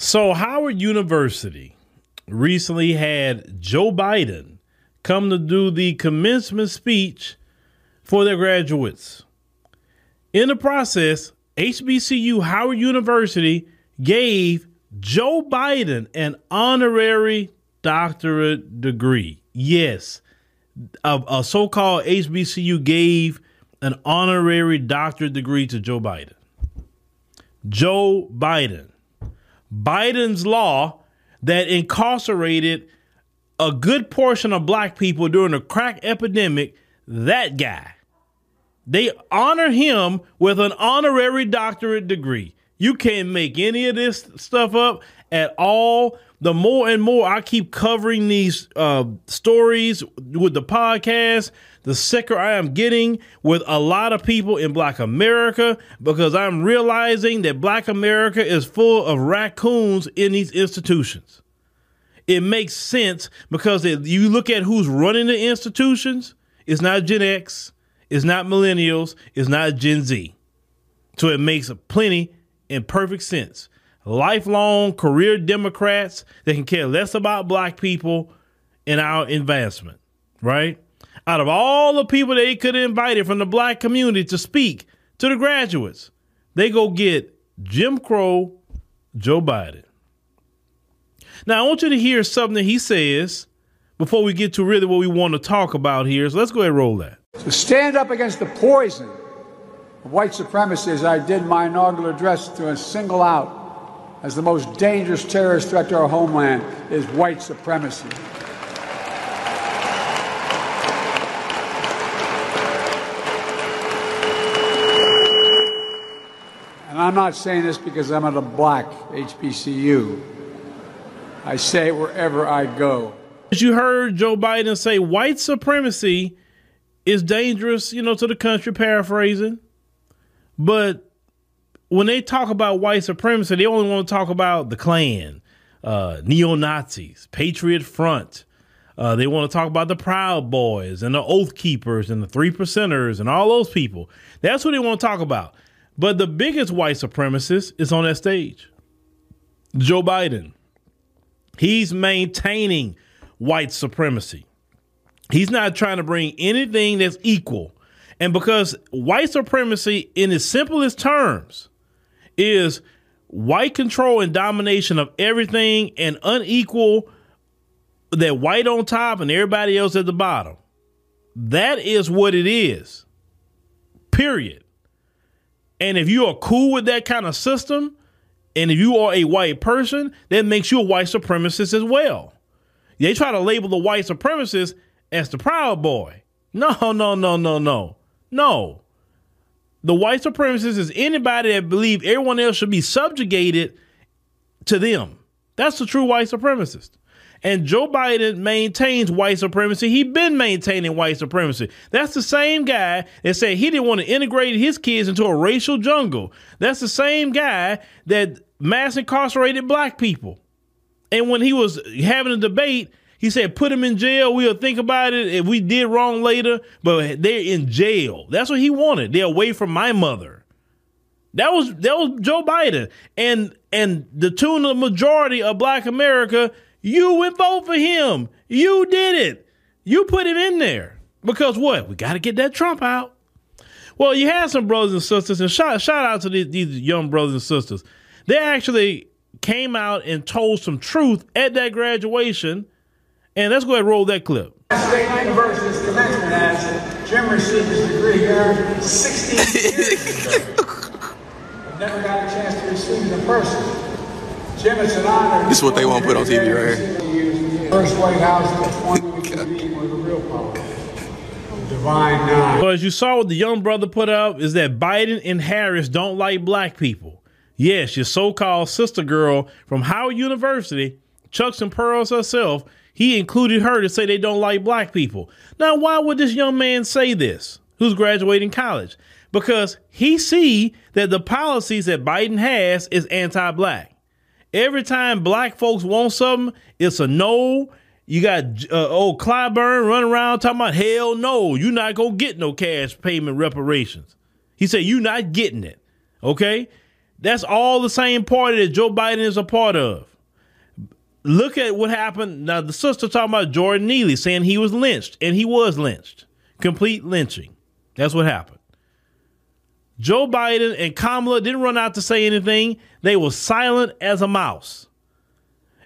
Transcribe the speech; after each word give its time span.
So, 0.00 0.32
Howard 0.32 0.80
University 0.80 1.74
recently 2.28 2.92
had 2.92 3.60
Joe 3.60 3.90
Biden 3.90 4.58
come 5.02 5.28
to 5.28 5.38
do 5.38 5.72
the 5.72 5.94
commencement 5.94 6.70
speech 6.70 7.34
for 8.04 8.24
their 8.24 8.36
graduates. 8.36 9.24
In 10.32 10.46
the 10.48 10.54
process, 10.54 11.32
HBCU 11.56 12.42
Howard 12.44 12.78
University 12.78 13.66
gave 14.00 14.68
Joe 15.00 15.42
Biden 15.42 16.06
an 16.14 16.36
honorary 16.48 17.50
doctorate 17.82 18.80
degree. 18.80 19.42
Yes, 19.52 20.20
a, 21.02 21.20
a 21.26 21.42
so 21.42 21.68
called 21.68 22.04
HBCU 22.04 22.84
gave 22.84 23.40
an 23.82 23.98
honorary 24.04 24.78
doctorate 24.78 25.32
degree 25.32 25.66
to 25.66 25.80
Joe 25.80 25.98
Biden. 25.98 26.34
Joe 27.68 28.28
Biden. 28.32 28.90
Biden's 29.74 30.46
law 30.46 31.00
that 31.42 31.68
incarcerated 31.68 32.88
a 33.60 33.72
good 33.72 34.10
portion 34.10 34.52
of 34.52 34.66
black 34.66 34.98
people 34.98 35.28
during 35.28 35.52
the 35.52 35.60
crack 35.60 36.00
epidemic, 36.02 36.74
that 37.06 37.56
guy. 37.56 37.94
They 38.86 39.10
honor 39.30 39.70
him 39.70 40.20
with 40.38 40.58
an 40.58 40.72
honorary 40.72 41.44
doctorate 41.44 42.06
degree. 42.06 42.54
You 42.78 42.94
can't 42.94 43.28
make 43.28 43.58
any 43.58 43.86
of 43.86 43.96
this 43.96 44.28
stuff 44.36 44.74
up 44.74 45.02
at 45.30 45.54
all. 45.58 46.18
The 46.40 46.54
more 46.54 46.88
and 46.88 47.02
more 47.02 47.28
I 47.28 47.40
keep 47.40 47.72
covering 47.72 48.28
these 48.28 48.68
uh, 48.76 49.04
stories 49.26 50.04
with 50.16 50.54
the 50.54 50.62
podcast, 50.62 51.50
the 51.88 51.94
sicker 51.94 52.38
I 52.38 52.52
am 52.52 52.74
getting 52.74 53.18
with 53.42 53.62
a 53.66 53.80
lot 53.80 54.12
of 54.12 54.22
people 54.22 54.58
in 54.58 54.74
Black 54.74 54.98
America 54.98 55.78
because 56.02 56.34
I'm 56.34 56.62
realizing 56.62 57.40
that 57.42 57.62
Black 57.62 57.88
America 57.88 58.44
is 58.44 58.66
full 58.66 59.06
of 59.06 59.18
raccoons 59.18 60.06
in 60.08 60.32
these 60.32 60.50
institutions. 60.50 61.40
It 62.26 62.42
makes 62.42 62.76
sense 62.76 63.30
because 63.50 63.86
if 63.86 64.06
you 64.06 64.28
look 64.28 64.50
at 64.50 64.64
who's 64.64 64.86
running 64.86 65.28
the 65.28 65.48
institutions, 65.48 66.34
it's 66.66 66.82
not 66.82 67.06
Gen 67.06 67.22
X, 67.22 67.72
it's 68.10 68.22
not 68.22 68.44
millennials, 68.44 69.14
it's 69.34 69.48
not 69.48 69.76
Gen 69.76 70.02
Z. 70.02 70.34
So 71.16 71.28
it 71.28 71.40
makes 71.40 71.72
plenty 71.88 72.34
and 72.68 72.86
perfect 72.86 73.22
sense. 73.22 73.70
Lifelong 74.04 74.92
career 74.92 75.38
Democrats 75.38 76.26
that 76.44 76.52
can 76.52 76.64
care 76.64 76.86
less 76.86 77.14
about 77.14 77.48
black 77.48 77.80
people 77.80 78.30
and 78.86 79.00
our 79.00 79.26
advancement, 79.26 80.00
right? 80.42 80.78
Out 81.26 81.40
of 81.40 81.48
all 81.48 81.94
the 81.94 82.04
people 82.04 82.34
they 82.34 82.56
could 82.56 82.74
have 82.74 82.84
invited 82.88 83.26
from 83.26 83.38
the 83.38 83.46
black 83.46 83.80
community 83.80 84.24
to 84.24 84.38
speak 84.38 84.86
to 85.18 85.28
the 85.28 85.36
graduates, 85.36 86.10
they 86.54 86.70
go 86.70 86.90
get 86.90 87.34
Jim 87.62 87.98
Crow, 87.98 88.52
Joe 89.16 89.40
Biden. 89.40 89.84
Now, 91.46 91.64
I 91.64 91.68
want 91.68 91.82
you 91.82 91.88
to 91.88 91.98
hear 91.98 92.22
something 92.22 92.64
he 92.64 92.78
says 92.78 93.46
before 93.96 94.22
we 94.22 94.32
get 94.32 94.52
to 94.54 94.64
really 94.64 94.86
what 94.86 94.98
we 94.98 95.06
want 95.06 95.34
to 95.34 95.38
talk 95.38 95.74
about 95.74 96.06
here. 96.06 96.28
So 96.30 96.38
let's 96.38 96.52
go 96.52 96.60
ahead 96.60 96.70
and 96.70 96.78
roll 96.78 96.96
that. 96.98 97.18
To 97.34 97.50
stand 97.50 97.96
up 97.96 98.10
against 98.10 98.38
the 98.38 98.46
poison 98.46 99.08
of 100.04 100.12
white 100.12 100.34
supremacy, 100.34 100.90
as 100.90 101.04
I 101.04 101.18
did 101.18 101.44
my 101.44 101.66
inaugural 101.66 102.14
address, 102.14 102.48
to 102.56 102.76
single 102.76 103.22
out 103.22 104.18
as 104.22 104.34
the 104.34 104.42
most 104.42 104.78
dangerous 104.78 105.24
terrorist 105.24 105.70
threat 105.70 105.88
to 105.88 105.96
our 105.96 106.08
homeland 106.08 106.62
is 106.92 107.04
white 107.06 107.42
supremacy. 107.42 108.08
I'm 117.08 117.14
not 117.14 117.34
saying 117.34 117.64
this 117.64 117.78
because 117.78 118.10
I'm 118.10 118.26
at 118.26 118.36
a 118.36 118.42
black 118.42 118.84
HBCU. 119.08 120.20
I 121.42 121.56
say 121.56 121.86
it 121.86 121.96
wherever 121.96 122.46
I 122.46 122.66
go. 122.66 123.14
As 123.50 123.62
you 123.62 123.72
heard 123.72 124.16
Joe 124.16 124.36
Biden 124.36 124.76
say, 124.76 124.98
white 124.98 125.40
supremacy 125.40 126.36
is 127.06 127.22
dangerous, 127.22 127.94
you 127.94 128.02
know, 128.02 128.14
to 128.14 128.26
the 128.26 128.36
country, 128.36 128.74
paraphrasing. 128.74 129.58
But 130.58 131.10
when 131.88 132.06
they 132.06 132.20
talk 132.20 132.50
about 132.50 132.80
white 132.80 133.04
supremacy, 133.04 133.54
they 133.54 133.64
only 133.64 133.88
want 133.88 134.06
to 134.06 134.14
talk 134.14 134.28
about 134.28 134.68
the 134.68 134.76
Klan, 134.76 135.40
uh, 135.82 136.20
neo 136.26 136.56
Nazis, 136.56 137.26
Patriot 137.32 137.84
Front. 137.84 138.44
Uh, 138.98 139.16
they 139.16 139.26
want 139.26 139.50
to 139.50 139.56
talk 139.56 139.66
about 139.66 139.88
the 139.88 139.96
Proud 139.96 140.50
Boys 140.50 141.02
and 141.02 141.14
the 141.14 141.22
Oath 141.22 141.54
Keepers 141.54 142.10
and 142.10 142.22
the 142.22 142.26
Three 142.26 142.50
Percenters 142.50 143.18
and 143.18 143.30
all 143.30 143.48
those 143.48 143.70
people. 143.70 144.10
That's 144.42 144.62
what 144.62 144.72
they 144.72 144.78
want 144.78 145.00
to 145.00 145.06
talk 145.06 145.20
about. 145.20 145.54
But 145.98 146.16
the 146.16 146.28
biggest 146.28 146.70
white 146.70 146.96
supremacist 146.96 147.72
is 147.78 147.92
on 147.92 148.04
that 148.04 148.16
stage 148.16 148.70
Joe 149.76 150.02
Biden. 150.02 150.52
He's 151.58 151.92
maintaining 151.92 152.96
white 153.38 153.72
supremacy. 153.72 154.46
He's 155.30 155.50
not 155.50 155.74
trying 155.74 155.96
to 155.96 156.04
bring 156.04 156.34
anything 156.38 156.98
that's 156.98 157.18
equal. 157.22 157.74
And 158.20 158.32
because 158.32 158.76
white 158.90 159.30
supremacy, 159.30 160.10
in 160.14 160.32
its 160.32 160.44
simplest 160.44 160.98
terms, 160.98 161.68
is 162.36 162.80
white 163.26 163.74
control 163.74 164.20
and 164.20 164.32
domination 164.32 164.98
of 164.98 165.10
everything 165.18 165.90
and 165.98 166.18
unequal 166.22 167.08
that 168.10 168.38
white 168.38 168.66
on 168.66 168.86
top 168.86 169.20
and 169.20 169.30
everybody 169.30 169.76
else 169.76 169.94
at 169.96 170.06
the 170.06 170.12
bottom. 170.12 170.56
That 171.36 171.78
is 171.78 172.10
what 172.10 172.34
it 172.34 172.46
is. 172.46 173.04
Period. 174.10 174.64
And 175.80 175.96
if 175.96 176.08
you 176.08 176.26
are 176.26 176.34
cool 176.34 176.72
with 176.72 176.86
that 176.86 177.04
kind 177.04 177.26
of 177.26 177.36
system, 177.36 177.96
and 178.56 178.70
if 178.70 178.78
you 178.78 178.96
are 178.96 179.14
a 179.14 179.24
white 179.24 179.60
person, 179.60 180.12
that 180.30 180.44
makes 180.44 180.72
you 180.72 180.80
a 180.80 180.84
white 180.84 181.06
supremacist 181.06 181.74
as 181.74 181.84
well. 181.84 182.32
They 182.98 183.14
try 183.14 183.30
to 183.30 183.40
label 183.40 183.68
the 183.68 183.76
white 183.76 184.06
supremacist 184.06 184.74
as 185.12 185.28
the 185.28 185.38
Proud 185.38 185.82
Boy. 185.82 186.22
No, 186.52 186.76
no, 186.92 187.14
no, 187.14 187.36
no, 187.36 187.58
no. 187.58 187.96
No. 188.30 188.82
The 189.84 189.94
white 189.94 190.22
supremacist 190.22 190.76
is 190.76 190.92
anybody 190.94 191.52
that 191.52 191.68
believe 191.68 192.02
everyone 192.02 192.40
else 192.40 192.56
should 192.56 192.70
be 192.70 192.80
subjugated 192.80 193.78
to 194.64 194.78
them. 194.78 195.18
That's 195.56 195.78
the 195.78 195.86
true 195.86 196.04
white 196.04 196.28
supremacist. 196.28 196.90
And 197.42 197.66
Joe 197.66 197.86
Biden 197.88 198.38
maintains 198.38 199.12
white 199.12 199.38
supremacy. 199.38 199.88
He 199.88 200.02
been 200.02 200.36
maintaining 200.36 200.96
white 200.96 201.18
supremacy. 201.18 201.70
That's 201.90 202.14
the 202.14 202.22
same 202.22 202.64
guy 202.64 203.04
that 203.22 203.34
said 203.34 203.56
he 203.56 203.70
didn't 203.70 203.86
want 203.86 204.00
to 204.00 204.06
integrate 204.06 204.56
his 204.56 204.78
kids 204.78 205.08
into 205.08 205.24
a 205.24 205.34
racial 205.34 205.78
jungle. 205.78 206.32
That's 206.58 206.80
the 206.80 206.88
same 206.88 207.32
guy 207.32 207.78
that 208.06 208.40
mass 208.58 208.96
incarcerated 208.96 209.68
black 209.68 209.98
people. 209.98 210.40
And 211.12 211.30
when 211.30 211.40
he 211.40 211.52
was 211.52 211.80
having 212.00 212.32
a 212.32 212.36
debate, 212.36 212.92
he 213.18 213.30
said, 213.30 213.56
put 213.56 213.72
him 213.72 213.82
in 213.82 213.96
jail. 213.96 214.34
We'll 214.34 214.54
think 214.54 214.78
about 214.78 215.12
it 215.12 215.34
if 215.34 215.46
we 215.46 215.60
did 215.60 215.86
wrong 215.86 216.22
later, 216.22 216.60
but 216.82 217.22
they're 217.22 217.40
in 217.40 217.68
jail. 217.70 218.26
That's 218.30 218.50
what 218.50 218.60
he 218.60 218.70
wanted. 218.70 219.12
They're 219.12 219.24
away 219.24 219.52
from 219.52 219.70
my 219.70 219.92
mother. 219.92 220.44
That 221.34 221.52
was 221.52 221.74
that 221.76 221.96
was 221.96 222.20
Joe 222.20 222.42
Biden. 222.42 222.90
And 223.16 223.54
and 223.72 224.06
the 224.12 224.30
tune 224.30 224.64
of 224.64 224.76
the 224.76 224.90
majority 224.90 225.42
of 225.42 225.58
black 225.58 225.86
America, 225.86 226.52
you 226.80 227.14
went 227.14 227.36
vote 227.36 227.66
for 227.66 227.74
him. 227.74 228.28
You 228.48 228.86
did 228.86 229.14
it. 229.16 229.48
You 229.84 230.04
put 230.04 230.26
him 230.26 230.36
in 230.36 230.58
there. 230.58 230.98
Because 231.24 231.58
what? 231.58 231.88
We 231.88 231.96
gotta 231.96 232.18
get 232.18 232.36
that 232.36 232.54
Trump 232.54 232.82
out. 232.82 233.14
Well, 233.96 234.14
you 234.14 234.28
had 234.28 234.50
some 234.50 234.68
brothers 234.68 234.92
and 234.92 235.02
sisters, 235.02 235.40
and 235.40 235.50
shout, 235.50 235.80
shout 235.80 236.06
out 236.06 236.20
to 236.22 236.28
these, 236.28 236.48
these 236.50 236.80
young 236.80 237.10
brothers 237.10 237.32
and 237.32 237.42
sisters. 237.42 237.82
They 238.26 238.38
actually 238.38 239.08
came 239.40 239.74
out 239.74 240.04
and 240.04 240.24
told 240.24 240.60
some 240.60 240.78
truth 240.78 241.24
at 241.34 241.54
that 241.54 241.72
graduation 241.72 242.66
and 243.38 243.52
let's 243.52 243.64
go 243.64 243.72
ahead 243.72 243.80
and 243.80 243.88
roll 243.88 244.04
that 244.06 244.24
clip. 244.24 244.52
State 244.72 245.24
University's 245.24 245.84
commencement 245.84 246.32
as 246.32 247.08
Jim 247.08 247.28
received 247.30 247.68
his 247.68 247.88
degree 247.88 248.18
here 248.18 248.80
16 248.82 249.38
years 249.62 250.36
ago. 250.36 250.74
I've 251.68 251.78
Never 251.78 252.02
got 252.02 252.26
a 252.26 252.30
chance 252.34 252.60
to 252.60 252.68
receive 252.68 253.12
it 253.12 253.18
in 253.18 253.24
person. 253.24 253.87
Jim, 254.58 254.78
it's 254.80 254.96
an 254.96 255.06
honor. 255.06 255.48
This 255.48 255.58
is 255.58 255.64
what 255.64 255.76
they 255.76 255.84
want 255.84 256.02
to 256.02 256.08
put 256.08 256.16
on 256.16 256.24
TV 256.24 256.52
right 256.52 256.76
here. 256.76 257.70
First 257.70 257.96
White 257.96 258.18
House 258.18 258.50
that 258.50 258.84
one 258.84 259.02
we 259.12 259.20
with 259.20 259.92
a 259.92 259.94
real 259.94 260.20
power. 260.22 260.52
Divine 261.68 262.26
Nine. 262.26 262.60
So 262.60 262.68
as 262.68 262.82
you 262.82 262.90
saw 262.90 263.18
what 263.18 263.28
the 263.28 263.36
young 263.36 263.62
brother 263.62 263.86
put 263.86 264.08
up 264.08 264.40
is 264.40 264.54
that 264.54 264.80
Biden 264.80 265.20
and 265.24 265.40
Harris 265.40 265.88
don't 265.88 266.18
like 266.18 266.44
black 266.44 266.76
people. 266.76 267.22
Yes, 267.56 267.96
your 267.96 268.04
so-called 268.04 268.68
sister 268.68 269.04
girl 269.04 269.48
from 269.66 269.82
Howard 269.82 270.16
University, 270.16 270.98
Chucks 271.30 271.60
and 271.60 271.70
Pearls 271.70 272.10
herself, 272.10 272.64
he 272.94 273.18
included 273.18 273.62
her 273.62 273.80
to 273.80 273.88
say 273.88 274.06
they 274.06 274.18
don't 274.18 274.40
like 274.40 274.64
black 274.64 274.92
people. 274.92 275.30
Now, 275.60 275.76
why 275.76 275.98
would 275.98 276.18
this 276.18 276.34
young 276.34 276.58
man 276.58 276.84
say 276.84 277.14
this 277.14 277.60
who's 277.76 277.94
graduating 277.94 278.50
college? 278.50 278.96
Because 279.30 279.76
he 279.90 280.18
see 280.18 280.74
that 280.94 281.10
the 281.10 281.20
policies 281.20 281.86
that 281.86 282.04
Biden 282.04 282.38
has 282.38 282.88
is 282.88 283.06
anti-black. 283.06 283.94
Every 284.52 284.82
time 284.82 285.22
black 285.22 285.58
folks 285.58 285.84
want 285.84 286.12
something, 286.12 286.58
it's 286.78 287.00
a 287.00 287.06
no. 287.06 287.70
You 288.06 288.22
got 288.22 288.44
uh, 288.72 288.88
old 288.88 289.20
Clyburn 289.20 289.86
running 289.86 290.10
around 290.10 290.38
talking 290.40 290.56
about 290.60 290.74
hell 290.74 291.14
no, 291.14 291.54
you're 291.56 291.72
not 291.72 291.94
gonna 291.94 292.16
get 292.16 292.38
no 292.38 292.54
cash 292.54 292.98
payment 292.98 293.36
reparations. 293.36 294.16
He 294.56 294.66
said 294.66 294.78
you're 294.78 295.00
not 295.00 295.32
getting 295.32 295.62
it. 295.64 295.80
Okay, 296.22 296.68
That's 297.18 297.44
all 297.44 297.80
the 297.80 297.90
same 297.90 298.24
party 298.24 298.64
that 298.64 298.72
Joe 298.72 298.90
Biden 298.90 299.18
is 299.18 299.36
a 299.36 299.44
part 299.44 299.76
of. 299.76 300.06
Look 301.22 301.58
at 301.58 301.76
what 301.76 301.90
happened. 301.90 302.46
Now, 302.46 302.60
the 302.60 302.72
sister 302.72 303.08
talking 303.08 303.30
about 303.30 303.52
Jordan 303.52 303.86
Neely 303.86 304.16
saying 304.16 304.44
he 304.44 304.56
was 304.56 304.72
lynched, 304.72 305.18
and 305.20 305.36
he 305.36 305.44
was 305.44 305.78
lynched. 305.78 306.24
Complete 306.60 307.04
lynching. 307.04 307.54
That's 307.96 308.14
what 308.14 308.26
happened. 308.26 308.57
Joe 310.00 310.28
Biden 310.28 310.76
and 310.78 310.94
Kamala 310.94 311.40
didn't 311.40 311.60
run 311.60 311.76
out 311.76 311.94
to 311.94 312.02
say 312.02 312.26
anything. 312.26 312.76
They 313.02 313.16
were 313.16 313.30
silent 313.30 313.92
as 314.00 314.22
a 314.22 314.28
mouse. 314.28 314.86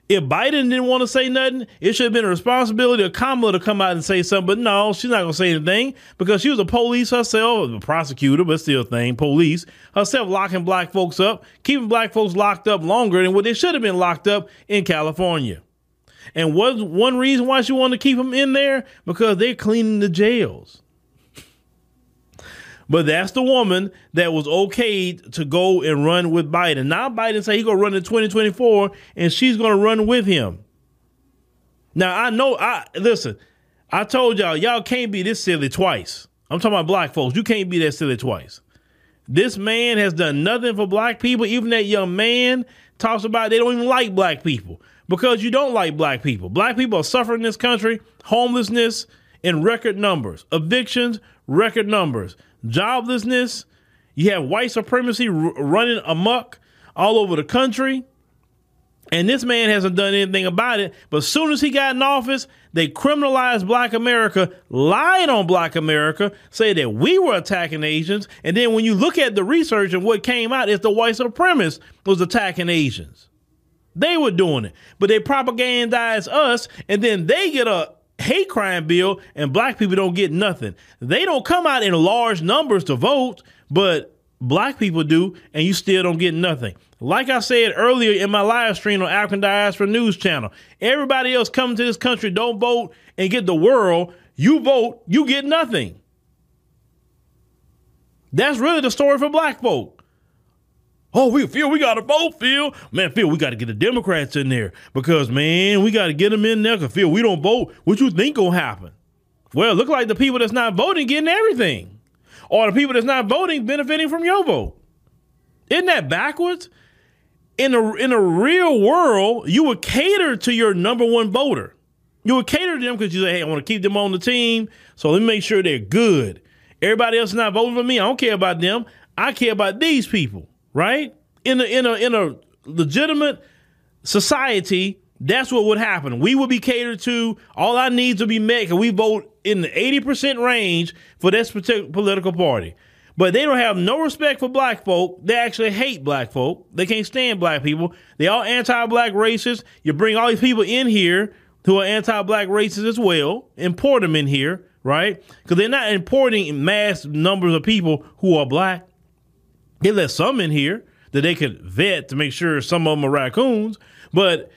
If 0.08 0.24
Biden 0.24 0.68
didn't 0.68 0.86
want 0.86 1.00
to 1.00 1.08
say 1.08 1.30
nothing, 1.30 1.66
it 1.80 1.94
should 1.94 2.04
have 2.04 2.12
been 2.12 2.26
a 2.26 2.28
responsibility 2.28 3.02
of 3.02 3.14
Kamala 3.14 3.52
to 3.52 3.60
come 3.60 3.80
out 3.80 3.92
and 3.92 4.04
say 4.04 4.22
something. 4.22 4.46
But 4.46 4.58
no, 4.58 4.92
she's 4.92 5.10
not 5.10 5.20
going 5.20 5.30
to 5.30 5.36
say 5.36 5.52
anything 5.52 5.94
because 6.18 6.42
she 6.42 6.50
was 6.50 6.58
a 6.58 6.66
police 6.66 7.08
herself, 7.08 7.70
a 7.70 7.80
prosecutor, 7.80 8.44
but 8.44 8.60
still 8.60 8.82
a 8.82 8.84
thing, 8.84 9.16
police 9.16 9.64
herself, 9.94 10.28
locking 10.28 10.64
black 10.64 10.92
folks 10.92 11.18
up, 11.18 11.44
keeping 11.62 11.88
black 11.88 12.12
folks 12.12 12.36
locked 12.36 12.68
up 12.68 12.82
longer 12.82 13.22
than 13.22 13.32
what 13.32 13.44
they 13.44 13.54
should 13.54 13.74
have 13.74 13.82
been 13.82 13.98
locked 13.98 14.28
up 14.28 14.50
in 14.68 14.84
California. 14.84 15.62
And 16.34 16.54
was 16.54 16.82
one 16.82 17.16
reason 17.16 17.46
why 17.46 17.62
she 17.62 17.72
wanted 17.72 17.98
to 17.98 18.02
keep 18.02 18.18
them 18.18 18.34
in 18.34 18.52
there 18.52 18.84
because 19.06 19.38
they're 19.38 19.54
cleaning 19.54 20.00
the 20.00 20.08
jails. 20.10 20.82
But 22.88 23.06
that's 23.06 23.32
the 23.32 23.42
woman 23.42 23.90
that 24.14 24.32
was 24.32 24.46
okayed 24.46 25.32
to 25.32 25.44
go 25.44 25.82
and 25.82 26.04
run 26.04 26.30
with 26.30 26.50
Biden. 26.50 26.86
Now 26.86 27.08
Biden 27.08 27.42
say 27.42 27.56
he 27.56 27.62
gonna 27.62 27.78
run 27.78 27.94
in 27.94 28.02
2024 28.02 28.90
and 29.16 29.32
she's 29.32 29.56
gonna 29.56 29.76
run 29.76 30.06
with 30.06 30.26
him. 30.26 30.64
Now 31.94 32.16
I 32.16 32.30
know 32.30 32.56
I 32.58 32.84
listen, 32.94 33.38
I 33.90 34.04
told 34.04 34.38
y'all, 34.38 34.56
y'all 34.56 34.82
can't 34.82 35.12
be 35.12 35.22
this 35.22 35.42
silly 35.42 35.68
twice. 35.68 36.26
I'm 36.50 36.58
talking 36.58 36.74
about 36.74 36.86
black 36.86 37.14
folks. 37.14 37.36
You 37.36 37.42
can't 37.42 37.70
be 37.70 37.78
that 37.80 37.92
silly 37.92 38.16
twice. 38.16 38.60
This 39.28 39.56
man 39.56 39.98
has 39.98 40.12
done 40.12 40.42
nothing 40.42 40.76
for 40.76 40.86
black 40.86 41.20
people. 41.20 41.46
Even 41.46 41.70
that 41.70 41.86
young 41.86 42.14
man 42.16 42.66
talks 42.98 43.24
about 43.24 43.50
they 43.50 43.58
don't 43.58 43.74
even 43.74 43.86
like 43.86 44.14
black 44.14 44.42
people 44.42 44.82
because 45.08 45.42
you 45.42 45.50
don't 45.50 45.72
like 45.72 45.96
black 45.96 46.22
people. 46.22 46.50
Black 46.50 46.76
people 46.76 46.98
are 46.98 47.04
suffering 47.04 47.40
in 47.40 47.44
this 47.44 47.56
country, 47.56 48.00
homelessness 48.24 49.06
in 49.42 49.62
record 49.62 49.96
numbers, 49.96 50.44
evictions, 50.52 51.20
record 51.46 51.88
numbers 51.88 52.36
joblessness. 52.66 53.64
You 54.14 54.30
have 54.32 54.44
white 54.44 54.70
supremacy 54.70 55.28
r- 55.28 55.34
running 55.34 56.00
amok 56.04 56.58
all 56.94 57.18
over 57.18 57.36
the 57.36 57.44
country. 57.44 58.04
And 59.10 59.28
this 59.28 59.44
man 59.44 59.68
hasn't 59.68 59.94
done 59.94 60.14
anything 60.14 60.46
about 60.46 60.80
it. 60.80 60.94
But 61.10 61.18
as 61.18 61.28
soon 61.28 61.52
as 61.52 61.60
he 61.60 61.68
got 61.68 61.94
in 61.94 62.00
office, 62.00 62.48
they 62.72 62.88
criminalized 62.88 63.66
black 63.66 63.92
America, 63.92 64.50
lied 64.70 65.28
on 65.28 65.46
black 65.46 65.76
America, 65.76 66.32
say 66.48 66.72
that 66.72 66.94
we 66.94 67.18
were 67.18 67.36
attacking 67.36 67.84
Asians. 67.84 68.26
And 68.42 68.56
then 68.56 68.72
when 68.72 68.86
you 68.86 68.94
look 68.94 69.18
at 69.18 69.34
the 69.34 69.44
research 69.44 69.92
and 69.92 70.02
what 70.02 70.22
came 70.22 70.50
out, 70.50 70.70
is 70.70 70.80
the 70.80 70.90
white 70.90 71.16
supremacists 71.16 71.80
was 72.06 72.22
attacking 72.22 72.70
Asians. 72.70 73.28
They 73.94 74.16
were 74.16 74.30
doing 74.30 74.64
it. 74.64 74.72
But 74.98 75.08
they 75.08 75.20
propagandized 75.20 76.28
us, 76.28 76.66
and 76.88 77.02
then 77.02 77.26
they 77.26 77.50
get 77.50 77.68
a 77.68 77.92
hate 78.22 78.48
crime 78.48 78.86
bill 78.86 79.20
and 79.34 79.52
black 79.52 79.78
people 79.78 79.96
don't 79.96 80.14
get 80.14 80.32
nothing. 80.32 80.74
They 81.00 81.24
don't 81.24 81.44
come 81.44 81.66
out 81.66 81.82
in 81.82 81.92
large 81.92 82.42
numbers 82.42 82.84
to 82.84 82.96
vote, 82.96 83.42
but 83.70 84.16
black 84.40 84.78
people 84.78 85.04
do, 85.04 85.36
and 85.54 85.64
you 85.64 85.72
still 85.72 86.02
don't 86.02 86.18
get 86.18 86.34
nothing. 86.34 86.74
Like 87.00 87.28
I 87.30 87.40
said 87.40 87.72
earlier 87.76 88.12
in 88.22 88.30
my 88.30 88.42
live 88.42 88.76
stream 88.76 89.02
on 89.02 89.08
African 89.08 89.40
Diaspora 89.40 89.86
News 89.86 90.16
Channel, 90.16 90.52
everybody 90.80 91.34
else 91.34 91.48
coming 91.48 91.76
to 91.76 91.84
this 91.84 91.96
country 91.96 92.30
don't 92.30 92.58
vote 92.58 92.94
and 93.18 93.30
get 93.30 93.46
the 93.46 93.54
world. 93.54 94.14
You 94.36 94.60
vote, 94.60 95.02
you 95.06 95.26
get 95.26 95.44
nothing. 95.44 96.00
That's 98.32 98.58
really 98.58 98.80
the 98.80 98.90
story 98.90 99.18
for 99.18 99.28
black 99.28 99.60
folk. 99.60 100.01
Oh, 101.14 101.28
we 101.28 101.46
feel 101.46 101.68
we 101.68 101.78
got 101.78 101.94
to 101.94 102.02
vote, 102.02 102.40
Phil. 102.40 102.74
Man, 102.90 103.12
Phil, 103.12 103.28
we 103.28 103.36
got 103.36 103.50
to 103.50 103.56
get 103.56 103.66
the 103.66 103.74
Democrats 103.74 104.34
in 104.34 104.48
there 104.48 104.72
because 104.94 105.30
man, 105.30 105.82
we 105.82 105.90
got 105.90 106.06
to 106.06 106.14
get 106.14 106.30
them 106.30 106.44
in 106.44 106.62
there. 106.62 106.78
Cause 106.78 106.92
Phil, 106.92 107.10
we 107.10 107.20
don't 107.20 107.42
vote. 107.42 107.74
What 107.84 108.00
you 108.00 108.10
think 108.10 108.36
gonna 108.36 108.58
happen? 108.58 108.92
Well, 109.54 109.74
look 109.74 109.88
like 109.88 110.08
the 110.08 110.14
people 110.14 110.38
that's 110.38 110.52
not 110.52 110.74
voting 110.74 111.06
getting 111.06 111.28
everything, 111.28 111.98
or 112.48 112.70
the 112.70 112.72
people 112.72 112.94
that's 112.94 113.04
not 113.04 113.26
voting 113.26 113.66
benefiting 113.66 114.08
from 114.08 114.24
your 114.24 114.42
vote. 114.44 114.78
Isn't 115.68 115.86
that 115.86 116.08
backwards? 116.08 116.70
In 117.58 117.74
a 117.74 117.94
in 117.94 118.12
a 118.12 118.20
real 118.20 118.80
world, 118.80 119.50
you 119.50 119.64
would 119.64 119.82
cater 119.82 120.36
to 120.36 120.52
your 120.54 120.72
number 120.72 121.04
one 121.04 121.30
voter. 121.30 121.76
You 122.24 122.36
would 122.36 122.46
cater 122.46 122.78
to 122.78 122.84
them 122.84 122.96
because 122.96 123.14
you 123.14 123.22
say, 123.22 123.32
"Hey, 123.32 123.42
I 123.42 123.44
want 123.44 123.64
to 123.64 123.70
keep 123.70 123.82
them 123.82 123.98
on 123.98 124.12
the 124.12 124.18
team, 124.18 124.70
so 124.96 125.10
let 125.10 125.20
me 125.20 125.26
make 125.26 125.42
sure 125.42 125.62
they're 125.62 125.78
good." 125.78 126.40
Everybody 126.80 127.18
else 127.18 127.34
not 127.34 127.52
voting 127.52 127.74
for 127.76 127.84
me. 127.84 128.00
I 128.00 128.04
don't 128.04 128.18
care 128.18 128.32
about 128.32 128.60
them. 128.60 128.86
I 129.18 129.32
care 129.32 129.52
about 129.52 129.78
these 129.78 130.06
people 130.06 130.48
right? 130.72 131.14
In 131.44 131.60
a 131.60 131.64
in 131.64 131.86
a 131.86 131.94
in 131.94 132.14
a 132.14 132.36
legitimate 132.64 133.42
society, 134.02 135.00
that's 135.20 135.52
what 135.52 135.64
would 135.64 135.78
happen. 135.78 136.20
We 136.20 136.34
would 136.34 136.50
be 136.50 136.58
catered 136.58 137.00
to. 137.00 137.36
All 137.54 137.76
our 137.76 137.90
needs 137.90 138.20
would 138.20 138.28
be 138.28 138.38
met, 138.38 138.70
and 138.70 138.78
we 138.78 138.90
vote 138.90 139.32
in 139.44 139.60
the 139.60 139.78
eighty 139.78 140.00
percent 140.00 140.38
range 140.38 140.94
for 141.18 141.30
this 141.30 141.50
particular 141.50 141.90
political 141.90 142.32
party. 142.32 142.74
But 143.16 143.34
they 143.34 143.42
don't 143.42 143.58
have 143.58 143.76
no 143.76 144.00
respect 144.00 144.40
for 144.40 144.48
black 144.48 144.86
folk. 144.86 145.20
They 145.22 145.36
actually 145.36 145.70
hate 145.70 146.02
black 146.02 146.32
folk. 146.32 146.66
They 146.72 146.86
can't 146.86 147.06
stand 147.06 147.40
black 147.40 147.62
people. 147.62 147.92
They 148.16 148.26
all 148.26 148.42
anti-black 148.42 149.12
racists. 149.12 149.64
You 149.82 149.92
bring 149.92 150.16
all 150.16 150.28
these 150.28 150.40
people 150.40 150.62
in 150.62 150.86
here 150.86 151.34
who 151.66 151.78
are 151.78 151.84
anti-black 151.84 152.48
racists 152.48 152.88
as 152.88 152.98
well, 152.98 153.50
import 153.58 154.00
them 154.00 154.16
in 154.16 154.26
here, 154.26 154.64
right? 154.82 155.22
Because 155.42 155.58
they're 155.58 155.68
not 155.68 155.92
importing 155.92 156.64
mass 156.64 157.04
numbers 157.04 157.52
of 157.52 157.62
people 157.62 158.04
who 158.18 158.38
are 158.38 158.46
black. 158.46 158.88
They 159.82 159.92
let 159.92 160.10
some 160.10 160.40
in 160.40 160.50
here 160.50 160.84
that 161.12 161.22
they 161.22 161.34
could 161.34 161.60
vet 161.62 162.08
to 162.08 162.16
make 162.16 162.32
sure 162.32 162.60
some 162.60 162.86
of 162.86 162.98
them 162.98 163.04
are 163.04 163.10
raccoons, 163.10 163.78
but 164.12 164.50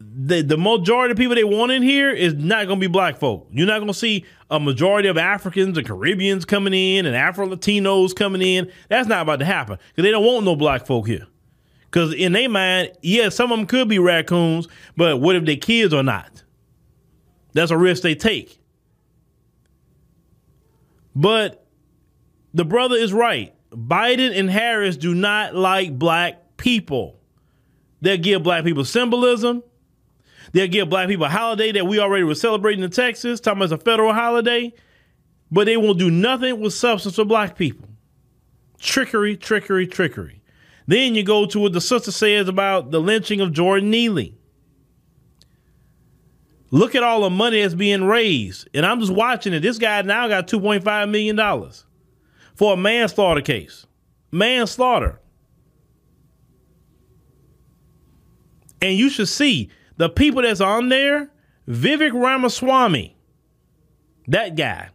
the 0.00 0.42
the 0.42 0.56
majority 0.56 1.12
of 1.12 1.18
people 1.18 1.34
they 1.34 1.44
want 1.44 1.72
in 1.72 1.82
here 1.82 2.10
is 2.10 2.34
not 2.34 2.66
going 2.66 2.78
to 2.78 2.88
be 2.88 2.90
black 2.90 3.18
folk. 3.18 3.48
You're 3.50 3.66
not 3.66 3.78
going 3.78 3.88
to 3.88 3.94
see 3.94 4.24
a 4.50 4.60
majority 4.60 5.08
of 5.08 5.16
Africans 5.16 5.78
and 5.78 5.86
Caribbeans 5.86 6.44
coming 6.44 6.74
in 6.74 7.06
and 7.06 7.16
Afro 7.16 7.46
Latinos 7.46 8.14
coming 8.14 8.42
in. 8.42 8.70
That's 8.88 9.08
not 9.08 9.22
about 9.22 9.38
to 9.38 9.44
happen 9.44 9.78
because 9.88 10.02
they 10.02 10.10
don't 10.10 10.24
want 10.24 10.44
no 10.44 10.56
black 10.56 10.86
folk 10.86 11.06
here. 11.06 11.26
Because 11.86 12.12
in 12.12 12.32
their 12.32 12.48
mind, 12.48 12.90
yeah, 13.02 13.28
some 13.28 13.52
of 13.52 13.58
them 13.58 13.66
could 13.66 13.88
be 13.88 14.00
raccoons, 14.00 14.68
but 14.96 15.20
what 15.20 15.36
if 15.36 15.44
they 15.44 15.56
kids 15.56 15.94
or 15.94 16.02
not? 16.02 16.42
That's 17.52 17.70
a 17.70 17.78
risk 17.78 18.02
they 18.02 18.16
take. 18.16 18.58
But 21.14 21.64
the 22.52 22.64
brother 22.64 22.96
is 22.96 23.12
right. 23.12 23.53
Biden 23.74 24.38
and 24.38 24.50
Harris 24.50 24.96
do 24.96 25.14
not 25.14 25.54
like 25.54 25.98
black 25.98 26.56
people. 26.56 27.18
They'll 28.00 28.18
give 28.18 28.42
black 28.42 28.64
people 28.64 28.84
symbolism. 28.84 29.62
They'll 30.52 30.68
give 30.68 30.88
black 30.88 31.08
people 31.08 31.26
a 31.26 31.30
holiday 31.30 31.72
that 31.72 31.86
we 31.86 31.98
already 31.98 32.24
were 32.24 32.34
celebrating 32.34 32.84
in 32.84 32.90
Texas, 32.90 33.40
talking 33.40 33.62
about 33.62 33.80
a 33.80 33.82
federal 33.82 34.12
holiday, 34.12 34.72
but 35.50 35.64
they 35.64 35.76
won't 35.76 35.98
do 35.98 36.10
nothing 36.10 36.60
with 36.60 36.74
substance 36.74 37.16
for 37.16 37.24
black 37.24 37.56
people. 37.56 37.88
Trickery, 38.78 39.36
trickery, 39.36 39.86
trickery. 39.86 40.42
Then 40.86 41.14
you 41.14 41.22
go 41.22 41.46
to 41.46 41.58
what 41.58 41.72
the 41.72 41.80
sister 41.80 42.12
says 42.12 42.46
about 42.46 42.90
the 42.90 43.00
lynching 43.00 43.40
of 43.40 43.52
Jordan 43.52 43.90
Neely. 43.90 44.36
Look 46.70 46.94
at 46.94 47.02
all 47.02 47.22
the 47.22 47.30
money 47.30 47.62
that's 47.62 47.74
being 47.74 48.04
raised. 48.04 48.68
And 48.74 48.84
I'm 48.84 49.00
just 49.00 49.12
watching 49.12 49.52
it. 49.52 49.60
This 49.60 49.78
guy 49.78 50.02
now 50.02 50.28
got 50.28 50.48
$2.5 50.48 51.10
million 51.10 51.38
for 52.54 52.74
a 52.74 52.76
manslaughter 52.76 53.40
case. 53.40 53.86
Manslaughter. 54.30 55.20
And 58.80 58.98
you 58.98 59.08
should 59.08 59.28
see 59.28 59.70
the 59.96 60.08
people 60.08 60.42
that's 60.42 60.60
on 60.60 60.88
there 60.88 61.30
Vivek 61.68 62.12
Ramaswamy, 62.12 63.16
that 64.28 64.56
guy, 64.56 64.90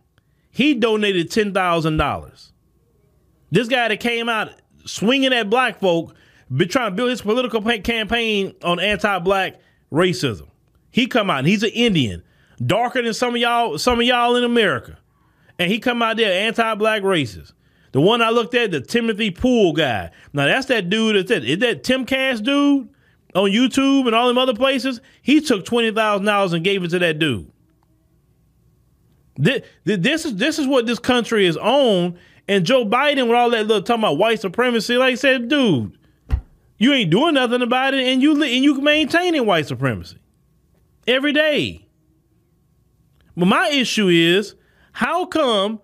he 0.51 0.75
donated 0.75 1.31
$10,000. 1.31 2.51
This 3.51 3.67
guy 3.67 3.87
that 3.87 3.99
came 3.99 4.29
out 4.29 4.51
swinging 4.85 5.33
at 5.33 5.49
black 5.49 5.79
folk, 5.79 6.15
been 6.55 6.69
trying 6.69 6.91
to 6.91 6.95
build 6.95 7.09
his 7.09 7.21
political 7.21 7.61
campaign 7.61 8.53
on 8.63 8.79
anti-black 8.79 9.59
racism. 9.91 10.47
He 10.91 11.07
come 11.07 11.29
out 11.29 11.39
and 11.39 11.47
he's 11.47 11.63
an 11.63 11.69
Indian, 11.69 12.23
darker 12.63 13.01
than 13.01 13.13
some 13.13 13.35
of 13.35 13.41
y'all, 13.41 13.77
some 13.77 13.99
of 13.99 14.05
y'all 14.05 14.35
in 14.35 14.43
America 14.43 14.97
and 15.59 15.71
he 15.71 15.77
come 15.77 16.01
out 16.01 16.17
there 16.17 16.47
anti-black 16.47 17.03
racist. 17.03 17.53
The 17.91 18.01
one 18.01 18.21
I 18.21 18.29
looked 18.29 18.55
at, 18.55 18.71
the 18.71 18.81
Timothy 18.81 19.29
Pool 19.29 19.73
guy. 19.73 20.11
Now 20.33 20.45
that's 20.45 20.67
that 20.67 20.89
dude. 20.89 21.15
That's 21.15 21.29
that. 21.29 21.43
Is 21.43 21.59
that 21.59 21.83
Timcast 21.83 22.43
dude 22.43 22.89
on 23.35 23.51
YouTube 23.51 24.05
and 24.05 24.15
all 24.15 24.27
them 24.27 24.37
other 24.37 24.53
places? 24.55 25.01
He 25.21 25.41
took 25.41 25.65
twenty 25.65 25.91
thousand 25.91 26.25
dollars 26.25 26.53
and 26.53 26.63
gave 26.63 26.83
it 26.83 26.89
to 26.89 26.99
that 26.99 27.19
dude. 27.19 27.51
This, 29.37 29.63
this 29.83 30.25
is 30.25 30.35
this 30.35 30.59
is 30.59 30.67
what 30.67 30.85
this 30.85 30.99
country 30.99 31.45
is 31.45 31.57
on. 31.57 32.17
And 32.47 32.65
Joe 32.65 32.83
Biden 32.83 33.27
with 33.27 33.35
all 33.35 33.51
that 33.51 33.67
little 33.67 33.83
talking 33.83 34.03
about 34.03 34.17
white 34.17 34.39
supremacy, 34.39 34.97
like 34.97 35.13
I 35.13 35.15
said, 35.15 35.49
dude, 35.49 35.97
you 36.77 36.93
ain't 36.93 37.11
doing 37.11 37.35
nothing 37.35 37.61
about 37.61 37.93
it, 37.93 38.07
and 38.07 38.21
you 38.21 38.33
and 38.33 38.63
you 38.63 38.81
maintaining 38.81 39.45
white 39.45 39.67
supremacy 39.67 40.17
every 41.07 41.31
day. 41.31 41.87
But 43.37 43.45
my 43.45 43.69
issue 43.69 44.07
is 44.09 44.55
how 44.91 45.25
come 45.25 45.79